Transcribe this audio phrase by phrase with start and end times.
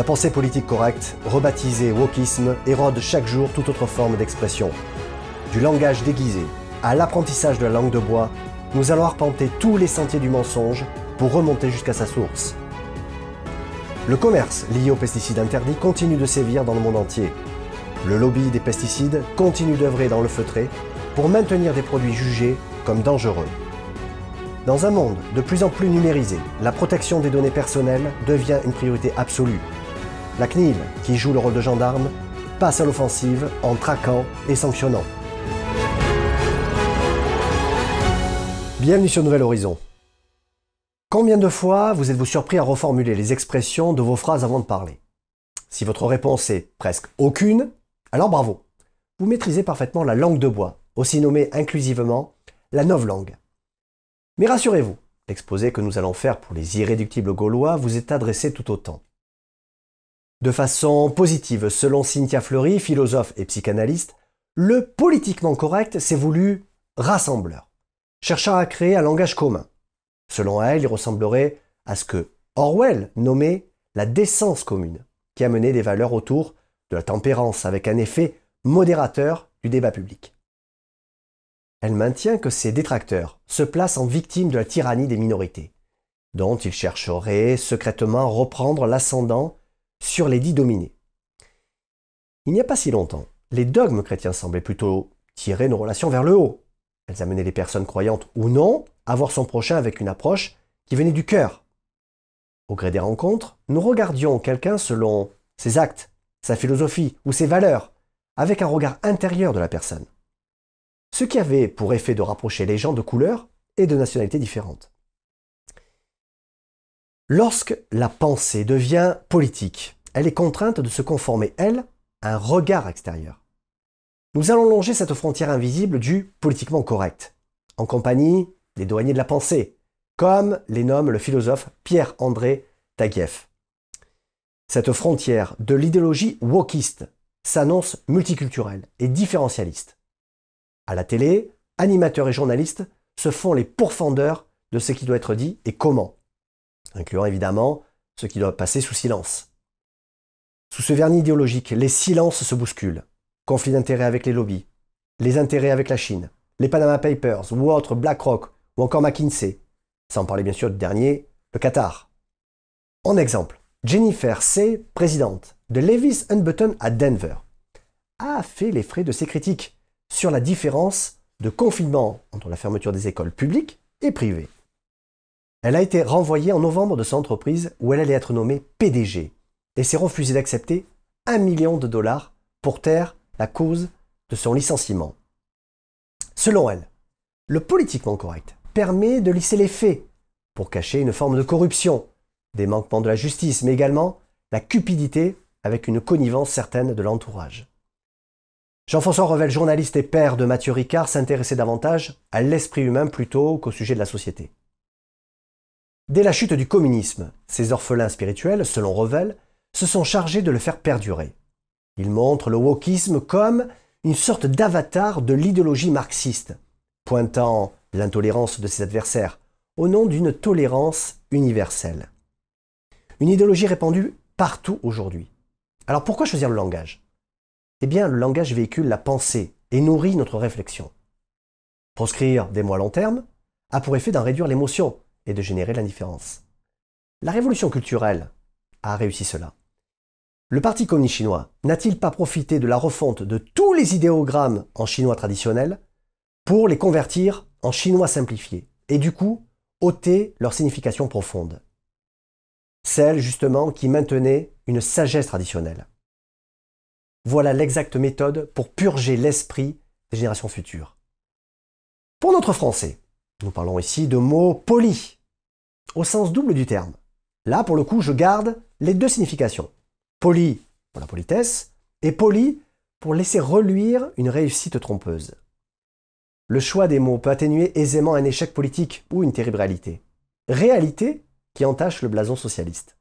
[0.00, 4.70] La pensée politique correcte, rebaptisée wokisme, érode chaque jour toute autre forme d'expression.
[5.52, 6.40] Du langage déguisé
[6.82, 8.30] à l'apprentissage de la langue de bois,
[8.74, 10.86] nous allons arpenter tous les sentiers du mensonge
[11.18, 12.54] pour remonter jusqu'à sa source.
[14.08, 17.30] Le commerce lié aux pesticides interdits continue de sévir dans le monde entier.
[18.06, 20.70] Le lobby des pesticides continue d'œuvrer dans le feutré
[21.14, 22.56] pour maintenir des produits jugés
[22.86, 23.48] comme dangereux.
[24.64, 28.72] Dans un monde de plus en plus numérisé, la protection des données personnelles devient une
[28.72, 29.60] priorité absolue.
[30.40, 32.08] La CNIL, qui joue le rôle de gendarme,
[32.58, 35.02] passe à l'offensive en traquant et sanctionnant.
[38.78, 39.76] Bienvenue sur Nouvel Horizon.
[41.10, 44.64] Combien de fois vous êtes-vous surpris à reformuler les expressions de vos phrases avant de
[44.64, 44.98] parler?
[45.68, 47.68] Si votre réponse est presque aucune,
[48.10, 48.62] alors bravo.
[49.18, 52.32] Vous maîtrisez parfaitement la langue de bois, aussi nommée inclusivement
[52.72, 53.36] la novlangue.
[54.38, 54.96] Mais rassurez-vous,
[55.28, 59.02] l'exposé que nous allons faire pour les irréductibles gaulois vous est adressé tout autant.
[60.42, 64.16] De façon positive, selon Cynthia Fleury, philosophe et psychanalyste,
[64.54, 66.64] le politiquement correct s'est voulu
[66.96, 67.70] rassembleur,
[68.22, 69.66] cherchant à créer un langage commun.
[70.30, 75.72] Selon elle, il ressemblerait à ce que Orwell nommait la décence commune, qui a mené
[75.72, 76.54] des valeurs autour
[76.90, 80.34] de la tempérance avec un effet modérateur du débat public.
[81.82, 85.72] Elle maintient que ces détracteurs se placent en victimes de la tyrannie des minorités,
[86.34, 89.59] dont ils chercheraient secrètement à reprendre l'ascendant
[90.02, 90.92] sur les dits dominés.
[92.46, 96.22] Il n'y a pas si longtemps, les dogmes chrétiens semblaient plutôt tirer nos relations vers
[96.22, 96.64] le haut.
[97.06, 100.56] Elles amenaient les personnes croyantes ou non à voir son prochain avec une approche
[100.86, 101.64] qui venait du cœur.
[102.68, 106.10] Au gré des rencontres, nous regardions quelqu'un selon ses actes,
[106.42, 107.92] sa philosophie ou ses valeurs,
[108.36, 110.06] avec un regard intérieur de la personne.
[111.12, 114.92] Ce qui avait pour effet de rapprocher les gens de couleurs et de nationalités différentes.
[117.32, 121.84] Lorsque la pensée devient politique, elle est contrainte de se conformer, elle,
[122.22, 123.44] à un regard extérieur.
[124.34, 127.36] Nous allons longer cette frontière invisible du politiquement correct,
[127.76, 129.78] en compagnie des douaniers de la pensée,
[130.16, 132.66] comme les nomme le philosophe Pierre-André
[132.96, 133.48] Taguieff.
[134.66, 137.08] Cette frontière de l'idéologie wokiste
[137.46, 139.98] s'annonce multiculturelle et différentialiste.
[140.88, 142.82] À la télé, animateurs et journalistes
[143.20, 146.16] se font les pourfendeurs de ce qui doit être dit et comment
[146.94, 147.82] incluant évidemment
[148.18, 149.50] ce qui doit passer sous silence.
[150.72, 153.04] Sous ce vernis idéologique, les silences se bousculent.
[153.46, 154.66] Conflits d'intérêts avec les lobbies,
[155.18, 159.60] les intérêts avec la Chine, les Panama Papers ou autres BlackRock ou encore McKinsey,
[160.12, 162.10] sans parler bien sûr du dernier, le Qatar.
[163.04, 167.36] En exemple, Jennifer C., présidente de Levis Button à Denver,
[168.18, 169.78] a fait les frais de ses critiques
[170.12, 174.48] sur la différence de confinement entre la fermeture des écoles publiques et privées.
[175.62, 179.32] Elle a été renvoyée en novembre de son entreprise où elle allait être nommée PDG
[179.76, 180.86] et s'est refusée d'accepter
[181.26, 182.32] un million de dollars
[182.62, 183.90] pour taire la cause
[184.30, 185.14] de son licenciement.
[186.34, 186.88] Selon elle,
[187.46, 190.02] le politiquement correct permet de lisser les faits
[190.54, 192.06] pour cacher une forme de corruption,
[192.56, 194.18] des manquements de la justice, mais également
[194.52, 197.68] la cupidité avec une connivence certaine de l'entourage.
[198.88, 203.70] Jean-François Revel, journaliste et père de Mathieu Ricard, s'intéressait davantage à l'esprit humain plutôt qu'au
[203.70, 204.50] sujet de la société.
[206.10, 209.36] Dès la chute du communisme, ces orphelins spirituels, selon Revel,
[209.72, 211.36] se sont chargés de le faire perdurer.
[211.98, 213.68] Ils montrent le wokisme comme
[214.02, 216.56] une sorte d'avatar de l'idéologie marxiste,
[217.04, 219.38] pointant l'intolérance de ses adversaires
[219.76, 222.08] au nom d'une tolérance universelle.
[223.20, 225.30] Une idéologie répandue partout aujourd'hui.
[225.86, 227.04] Alors pourquoi choisir le langage?
[227.82, 230.90] Eh bien, le langage véhicule la pensée et nourrit notre réflexion.
[231.94, 233.22] Proscrire des mots à long terme
[233.70, 234.96] a pour effet d'en réduire l'émotion,
[235.30, 236.42] et de générer l'indifférence.
[237.22, 238.30] La révolution culturelle
[238.82, 239.54] a réussi cela.
[240.48, 244.86] Le Parti communiste chinois n'a-t-il pas profité de la refonte de tous les idéogrammes en
[244.86, 245.80] chinois traditionnel
[246.44, 249.46] pour les convertir en chinois simplifié et du coup
[249.80, 251.62] ôter leur signification profonde?
[252.84, 255.86] Celle justement qui maintenait une sagesse traditionnelle.
[257.24, 259.78] Voilà l'exacte méthode pour purger l'esprit
[260.10, 260.96] des générations futures.
[262.18, 263.00] Pour notre français,
[263.44, 265.19] nous parlons ici de mots polis,
[265.94, 266.92] au sens double du terme.
[267.46, 269.70] Là, pour le coup, je garde les deux significations.
[270.20, 270.60] Poli
[270.92, 271.72] pour la politesse
[272.02, 272.60] et poli
[273.00, 275.34] pour laisser reluire une réussite trompeuse.
[276.48, 280.02] Le choix des mots peut atténuer aisément un échec politique ou une terrible réalité.
[280.48, 282.96] Réalité qui entache le blason socialiste.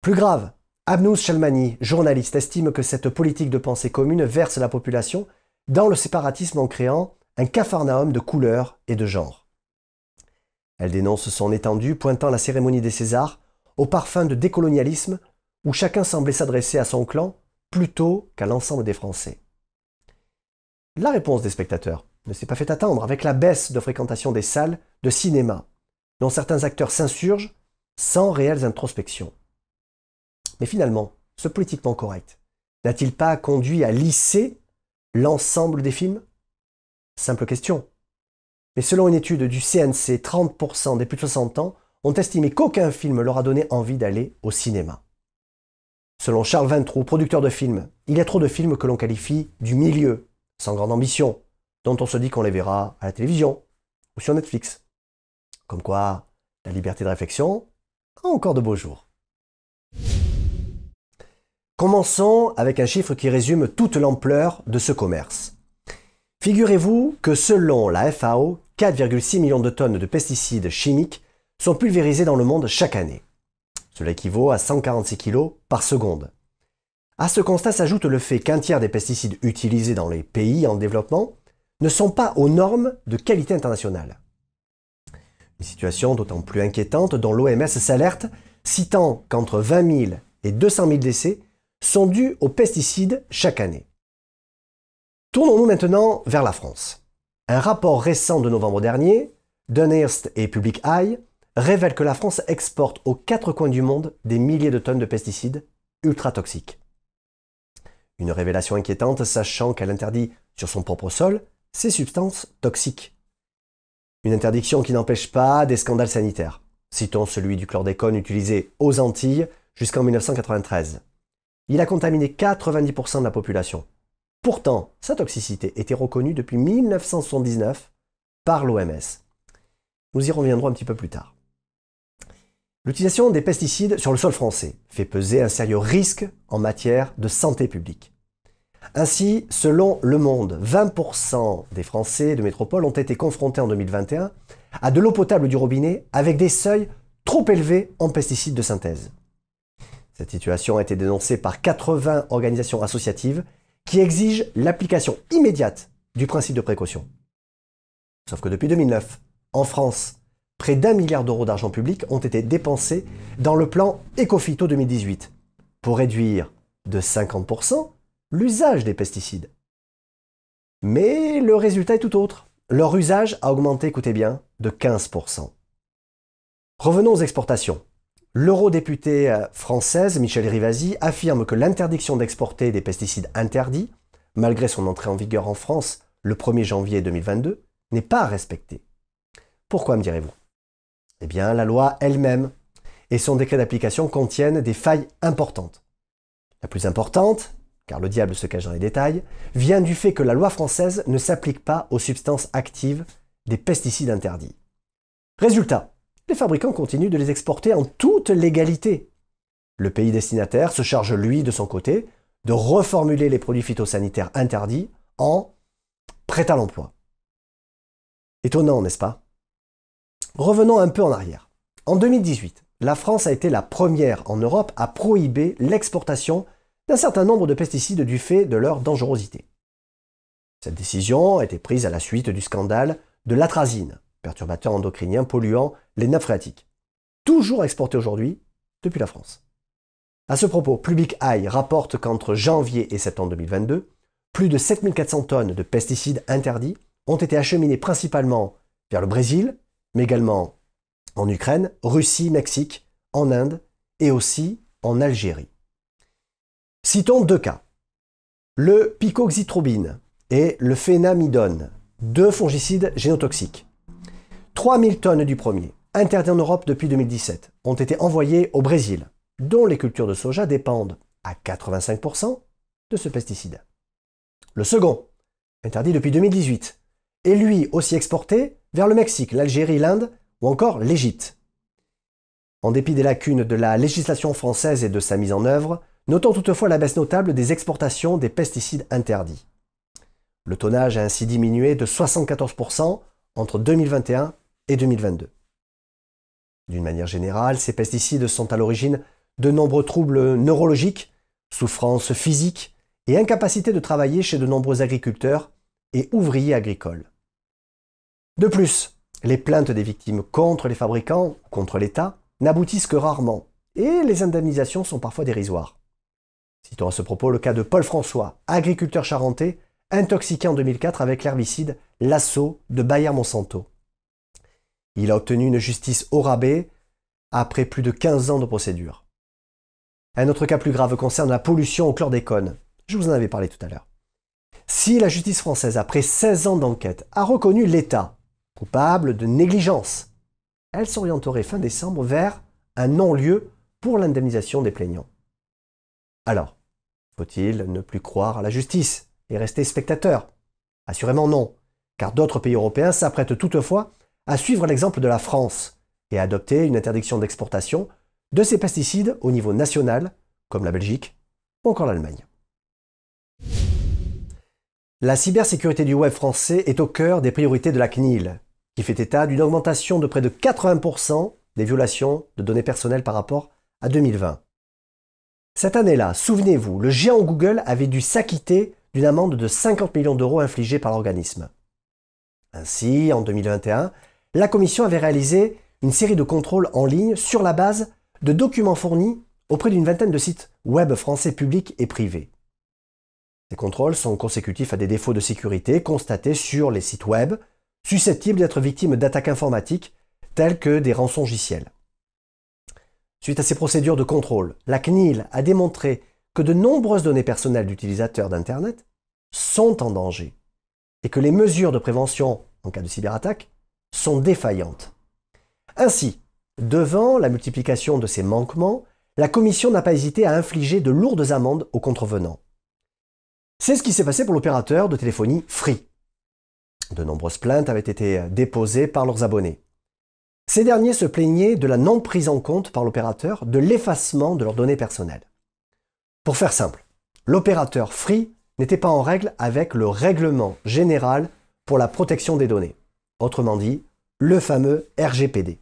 [0.00, 0.52] Plus grave,
[0.86, 5.26] Abnous Shalmani, journaliste, estime que cette politique de pensée commune verse la population
[5.68, 9.45] dans le séparatisme en créant un capharnaüm de couleurs et de genres.
[10.78, 13.40] Elle dénonce son étendue, pointant la cérémonie des Césars
[13.76, 15.18] au parfum de décolonialisme
[15.64, 17.36] où chacun semblait s'adresser à son clan
[17.70, 19.40] plutôt qu'à l'ensemble des Français.
[20.96, 24.42] La réponse des spectateurs ne s'est pas fait attendre avec la baisse de fréquentation des
[24.42, 25.66] salles de cinéma,
[26.20, 27.54] dont certains acteurs s'insurgent
[27.98, 29.32] sans réelles introspections.
[30.60, 32.38] Mais finalement, ce politiquement correct
[32.84, 34.60] n'a-t-il pas conduit à lisser
[35.14, 36.22] l'ensemble des films?
[37.18, 37.86] Simple question.
[38.76, 41.74] Mais selon une étude du CNC, 30% des plus de 60 ans
[42.04, 45.02] ont estimé qu'aucun film leur a donné envie d'aller au cinéma.
[46.22, 49.50] Selon Charles Vintroux, producteur de films, il y a trop de films que l'on qualifie
[49.60, 50.28] du milieu,
[50.60, 51.40] sans grande ambition,
[51.84, 53.62] dont on se dit qu'on les verra à la télévision
[54.16, 54.84] ou sur Netflix.
[55.66, 56.26] Comme quoi,
[56.64, 57.66] la liberté de réflexion
[58.22, 59.08] a encore de beaux jours.
[61.76, 65.56] Commençons avec un chiffre qui résume toute l'ampleur de ce commerce.
[66.42, 71.22] Figurez-vous que selon la FAO, 4,6 millions de tonnes de pesticides chimiques
[71.58, 73.22] sont pulvérisés dans le monde chaque année.
[73.94, 76.30] Cela équivaut à 146 kg par seconde.
[77.16, 80.74] À ce constat s'ajoute le fait qu'un tiers des pesticides utilisés dans les pays en
[80.74, 81.32] développement
[81.80, 84.20] ne sont pas aux normes de qualité internationale.
[85.58, 88.26] Une situation d'autant plus inquiétante dont l'OMS s'alerte,
[88.62, 91.38] citant qu'entre 20 000 et 200 000 décès
[91.82, 93.86] sont dus aux pesticides chaque année.
[95.32, 97.05] Tournons-nous maintenant vers la France.
[97.48, 99.32] Un rapport récent de novembre dernier,
[99.68, 101.20] Dunhurst et Public Eye,
[101.56, 105.04] révèle que la France exporte aux quatre coins du monde des milliers de tonnes de
[105.04, 105.64] pesticides
[106.02, 106.80] ultra toxiques.
[108.18, 111.40] Une révélation inquiétante sachant qu'elle interdit sur son propre sol
[111.72, 113.16] ces substances toxiques.
[114.24, 116.62] Une interdiction qui n'empêche pas des scandales sanitaires.
[116.90, 119.46] Citons celui du chlordécone utilisé aux Antilles
[119.76, 121.00] jusqu'en 1993.
[121.68, 123.84] Il a contaminé 90% de la population.
[124.46, 127.90] Pourtant, sa toxicité était reconnue depuis 1979
[128.44, 129.00] par l'OMS.
[130.14, 131.34] Nous y reviendrons un petit peu plus tard.
[132.84, 137.26] L'utilisation des pesticides sur le sol français fait peser un sérieux risque en matière de
[137.26, 138.12] santé publique.
[138.94, 144.30] Ainsi, selon Le Monde, 20% des Français de métropole ont été confrontés en 2021
[144.80, 146.88] à de l'eau potable du robinet avec des seuils
[147.24, 149.10] trop élevés en pesticides de synthèse.
[150.16, 153.42] Cette situation a été dénoncée par 80 organisations associatives
[153.86, 157.08] qui exigent l'application immédiate du principe de précaution.
[158.28, 159.20] Sauf que depuis 2009,
[159.52, 160.20] en France,
[160.58, 163.04] près d'un milliard d'euros d'argent public ont été dépensés
[163.38, 165.32] dans le plan Ecofito 2018
[165.80, 166.52] pour réduire
[166.86, 167.92] de 50%
[168.32, 169.50] l'usage des pesticides.
[170.82, 172.48] Mais le résultat est tout autre.
[172.68, 175.50] Leur usage a augmenté, écoutez bien, de 15%.
[176.78, 177.82] Revenons aux exportations.
[178.38, 183.90] L'eurodéputée euh, française Michel Rivasi affirme que l'interdiction d'exporter des pesticides interdits,
[184.34, 188.84] malgré son entrée en vigueur en France le 1er janvier 2022, n'est pas respectée.
[189.70, 190.34] Pourquoi me direz-vous?
[191.22, 192.50] Eh bien, la loi elle-même
[193.08, 195.82] et son décret d'application contiennent des failles importantes.
[196.62, 197.54] La plus importante,
[197.86, 199.22] car le diable se cache dans les détails,
[199.54, 203.06] vient du fait que la loi française ne s'applique pas aux substances actives
[203.46, 204.56] des pesticides interdits.
[205.40, 205.95] Résultat,
[206.28, 209.10] les fabricants continuent de les exporter en toute légalité.
[209.78, 212.08] Le pays destinataire se charge, lui, de son côté,
[212.44, 215.54] de reformuler les produits phytosanitaires interdits en
[216.26, 216.92] prêt à l'emploi.
[218.44, 219.22] Étonnant, n'est-ce pas?
[220.34, 221.50] Revenons un peu en arrière.
[221.86, 226.46] En 2018, la France a été la première en Europe à prohiber l'exportation
[226.88, 229.46] d'un certain nombre de pesticides du fait de leur dangerosité.
[230.62, 235.74] Cette décision a été prise à la suite du scandale de l'atrazine, perturbateur endocrinien polluant
[235.96, 236.66] les nappes phréatiques,
[237.24, 238.40] toujours exporté aujourd'hui
[238.82, 239.46] depuis la France.
[240.26, 243.88] À ce propos, Public Eye rapporte qu'entre janvier et septembre 2022,
[244.32, 248.56] plus de 7400 tonnes de pesticides interdits ont été acheminées principalement
[248.90, 249.56] vers le Brésil,
[249.94, 250.58] mais également
[251.14, 253.62] en Ukraine, Russie, Mexique, en Inde
[254.00, 255.48] et aussi en Algérie.
[256.84, 257.62] Citons deux cas.
[258.56, 263.66] Le picoxytrobine et le phénamidone, deux fongicides génotoxiques.
[264.56, 269.06] 3000 tonnes du premier, interdit en Europe depuis 2017, ont été envoyées au Brésil,
[269.38, 272.40] dont les cultures de soja dépendent à 85%
[272.90, 273.62] de ce pesticide.
[274.54, 275.08] Le second,
[275.62, 276.80] interdit depuis 2018,
[277.24, 280.10] est lui aussi exporté vers le Mexique, l'Algérie, l'Inde
[280.40, 281.36] ou encore l'Égypte.
[282.62, 286.32] En dépit des lacunes de la législation française et de sa mise en œuvre, notons
[286.32, 289.46] toutefois la baisse notable des exportations des pesticides interdits.
[290.46, 293.00] Le tonnage a ainsi diminué de 74%
[293.34, 294.32] entre 2021
[294.68, 295.30] et 2022.
[296.68, 299.02] D'une manière générale, ces pesticides sont à l'origine
[299.38, 301.12] de nombreux troubles neurologiques,
[301.52, 302.74] souffrances physiques
[303.06, 305.50] et incapacité de travailler chez de nombreux agriculteurs
[305.92, 307.10] et ouvriers agricoles.
[308.38, 313.46] De plus, les plaintes des victimes contre les fabricants, contre l'État, n'aboutissent que rarement
[313.76, 315.78] et les indemnisations sont parfois dérisoires.
[316.68, 319.58] Citons à ce propos le cas de Paul François, agriculteur charentais,
[319.90, 323.66] intoxiqué en 2004 avec l'herbicide Lasso de Bayer Monsanto.
[324.96, 326.68] Il a obtenu une justice au rabais
[327.30, 329.04] après plus de 15 ans de procédure.
[330.16, 332.56] Un autre cas plus grave concerne la pollution au chlordécone.
[332.88, 333.86] Je vous en avais parlé tout à l'heure.
[334.66, 338.16] Si la justice française, après 16 ans d'enquête, a reconnu l'État
[338.56, 340.10] coupable de négligence,
[340.72, 342.42] elle s'orienterait fin décembre vers
[342.74, 343.50] un non-lieu
[343.80, 345.06] pour l'indemnisation des plaignants.
[346.24, 346.56] Alors,
[347.18, 350.32] faut-il ne plus croire à la justice et rester spectateur?
[350.86, 351.54] Assurément non,
[351.98, 353.92] car d'autres pays européens s'apprêtent toutefois
[354.26, 355.78] à suivre l'exemple de la France
[356.10, 357.88] et à adopter une interdiction d'exportation
[358.32, 360.12] de ces pesticides au niveau national,
[360.48, 361.16] comme la Belgique
[361.64, 362.24] ou encore l'Allemagne.
[365.00, 368.40] La cybersécurité du web français est au cœur des priorités de la CNIL,
[368.74, 373.14] qui fait état d'une augmentation de près de 80% des violations de données personnelles par
[373.14, 374.40] rapport à 2020.
[375.54, 380.40] Cette année-là, souvenez-vous, le géant Google avait dû s'acquitter d'une amende de 50 millions d'euros
[380.40, 381.48] infligée par l'organisme.
[382.52, 383.92] Ainsi, en 2021,
[384.36, 388.74] la Commission avait réalisé une série de contrôles en ligne sur la base de documents
[388.74, 392.30] fournis auprès d'une vingtaine de sites web français publics et privés.
[393.50, 397.34] Ces contrôles sont consécutifs à des défauts de sécurité constatés sur les sites web
[397.86, 399.94] susceptibles d'être victimes d'attaques informatiques
[400.34, 401.70] telles que des rançongiciels.
[403.22, 406.02] Suite à ces procédures de contrôle, la CNIL a démontré
[406.34, 408.84] que de nombreuses données personnelles d'utilisateurs d'Internet
[409.32, 410.34] sont en danger
[411.04, 413.48] et que les mesures de prévention en cas de cyberattaque
[413.94, 414.94] sont défaillantes.
[415.76, 416.20] Ainsi,
[416.60, 418.84] devant la multiplication de ces manquements,
[419.16, 422.40] la Commission n'a pas hésité à infliger de lourdes amendes aux contrevenants.
[423.58, 425.86] C'est ce qui s'est passé pour l'opérateur de téléphonie Free.
[426.94, 429.62] De nombreuses plaintes avaient été déposées par leurs abonnés.
[430.48, 434.44] Ces derniers se plaignaient de la non prise en compte par l'opérateur de l'effacement de
[434.44, 435.26] leurs données personnelles.
[436.22, 436.84] Pour faire simple,
[437.24, 441.28] l'opérateur Free n'était pas en règle avec le règlement général
[441.66, 442.76] pour la protection des données,
[443.18, 443.82] autrement dit,
[444.18, 445.58] le fameux RGPD.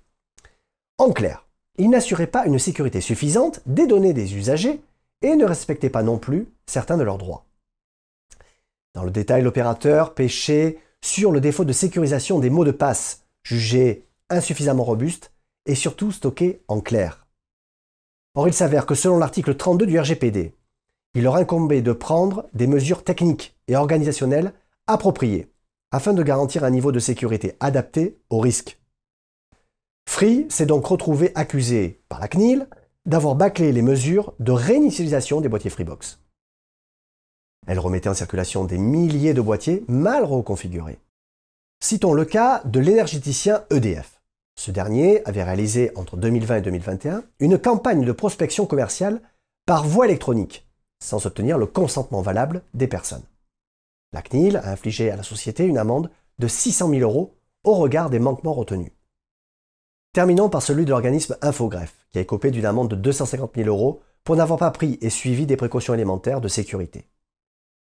[0.98, 1.46] En clair,
[1.76, 4.80] il n'assurait pas une sécurité suffisante des données des usagers
[5.22, 7.46] et ne respectait pas non plus certains de leurs droits.
[8.94, 14.06] Dans le détail, l'opérateur pêchait sur le défaut de sécurisation des mots de passe, jugés
[14.30, 15.32] insuffisamment robustes
[15.66, 17.26] et surtout stockés en clair.
[18.34, 20.54] Or, il s'avère que selon l'article 32 du RGPD,
[21.14, 24.52] il leur incombait de prendre des mesures techniques et organisationnelles
[24.86, 25.48] appropriées
[25.94, 28.80] afin de garantir un niveau de sécurité adapté au risque.
[30.08, 32.66] Free s'est donc retrouvé accusé par la CNIL
[33.06, 36.18] d'avoir bâclé les mesures de réinitialisation des boîtiers Freebox.
[37.68, 40.98] Elle remettait en circulation des milliers de boîtiers mal reconfigurés.
[41.80, 44.20] Citons le cas de l'énergéticien EDF.
[44.56, 49.20] Ce dernier avait réalisé entre 2020 et 2021 une campagne de prospection commerciale
[49.64, 50.66] par voie électronique,
[51.00, 53.22] sans obtenir le consentement valable des personnes.
[54.14, 58.10] La CNIL a infligé à la société une amende de 600 000 euros au regard
[58.10, 58.92] des manquements retenus.
[60.12, 64.02] Terminons par celui de l'organisme Infogreffe, qui a écopé d'une amende de 250 000 euros
[64.22, 67.08] pour n'avoir pas pris et suivi des précautions élémentaires de sécurité.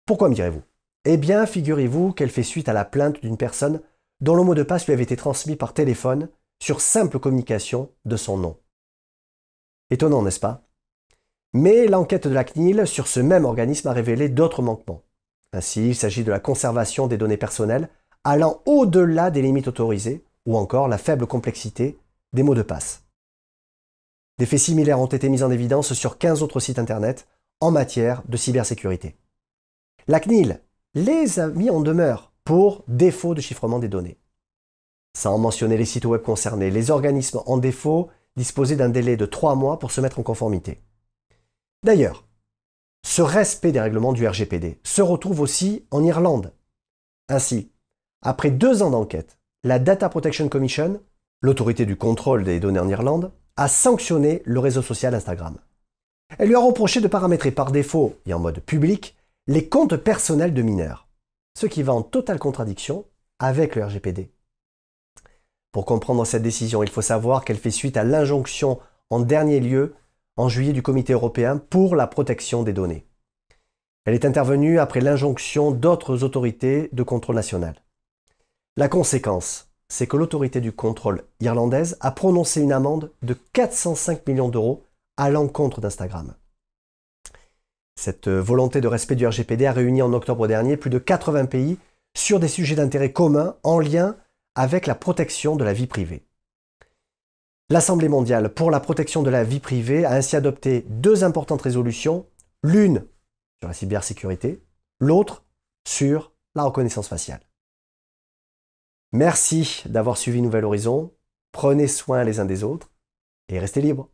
[0.05, 0.61] Pourquoi me direz-vous?
[1.03, 3.81] Eh bien, figurez-vous qu'elle fait suite à la plainte d'une personne
[4.21, 6.29] dont le mot de passe lui avait été transmis par téléphone
[6.63, 8.57] sur simple communication de son nom.
[9.89, 10.63] Étonnant, n'est-ce pas?
[11.51, 15.04] Mais l'enquête de la CNIL sur ce même organisme a révélé d'autres manquements.
[15.55, 17.87] Ainsi, il s'agit de la conservation des données personnelles
[18.25, 21.97] allant au-delà des limites autorisées, ou encore la faible complexité
[22.33, 23.03] des mots de passe.
[24.37, 27.25] Des faits similaires ont été mis en évidence sur 15 autres sites Internet
[27.61, 29.15] en matière de cybersécurité.
[30.07, 30.59] La CNIL
[30.93, 34.17] les a mis en demeure pour défaut de chiffrement des données.
[35.15, 39.55] Sans mentionner les sites web concernés, les organismes en défaut disposaient d'un délai de 3
[39.55, 40.81] mois pour se mettre en conformité.
[41.83, 42.25] D'ailleurs,
[43.05, 46.53] ce respect des règlements du RGPD se retrouve aussi en Irlande.
[47.29, 47.71] Ainsi,
[48.21, 50.99] après deux ans d'enquête, la Data Protection Commission
[51.45, 55.57] l'autorité du contrôle des données en Irlande, a sanctionné le réseau social Instagram.
[56.37, 59.15] Elle lui a reproché de paramétrer par défaut et en mode public
[59.47, 61.07] les comptes personnels de mineurs,
[61.57, 63.05] ce qui va en totale contradiction
[63.39, 64.31] avec le RGPD.
[65.71, 69.93] Pour comprendre cette décision, il faut savoir qu'elle fait suite à l'injonction en dernier lieu
[70.37, 73.05] en juillet du Comité européen pour la protection des données.
[74.05, 77.75] Elle est intervenue après l'injonction d'autres autorités de contrôle national.
[78.77, 84.49] La conséquence, c'est que l'autorité du contrôle irlandaise a prononcé une amende de 405 millions
[84.49, 84.83] d'euros
[85.17, 86.35] à l'encontre d'Instagram.
[87.95, 91.77] Cette volonté de respect du RGPD a réuni en octobre dernier plus de 80 pays
[92.15, 94.17] sur des sujets d'intérêt commun en lien
[94.55, 96.25] avec la protection de la vie privée.
[97.71, 102.27] L'Assemblée mondiale pour la protection de la vie privée a ainsi adopté deux importantes résolutions,
[102.63, 103.07] l'une
[103.59, 104.63] sur la cybersécurité,
[104.99, 105.43] l'autre
[105.87, 107.41] sur la reconnaissance faciale.
[109.13, 111.15] Merci d'avoir suivi Nouvel Horizon,
[111.51, 112.91] prenez soin les uns des autres
[113.49, 114.11] et restez libres.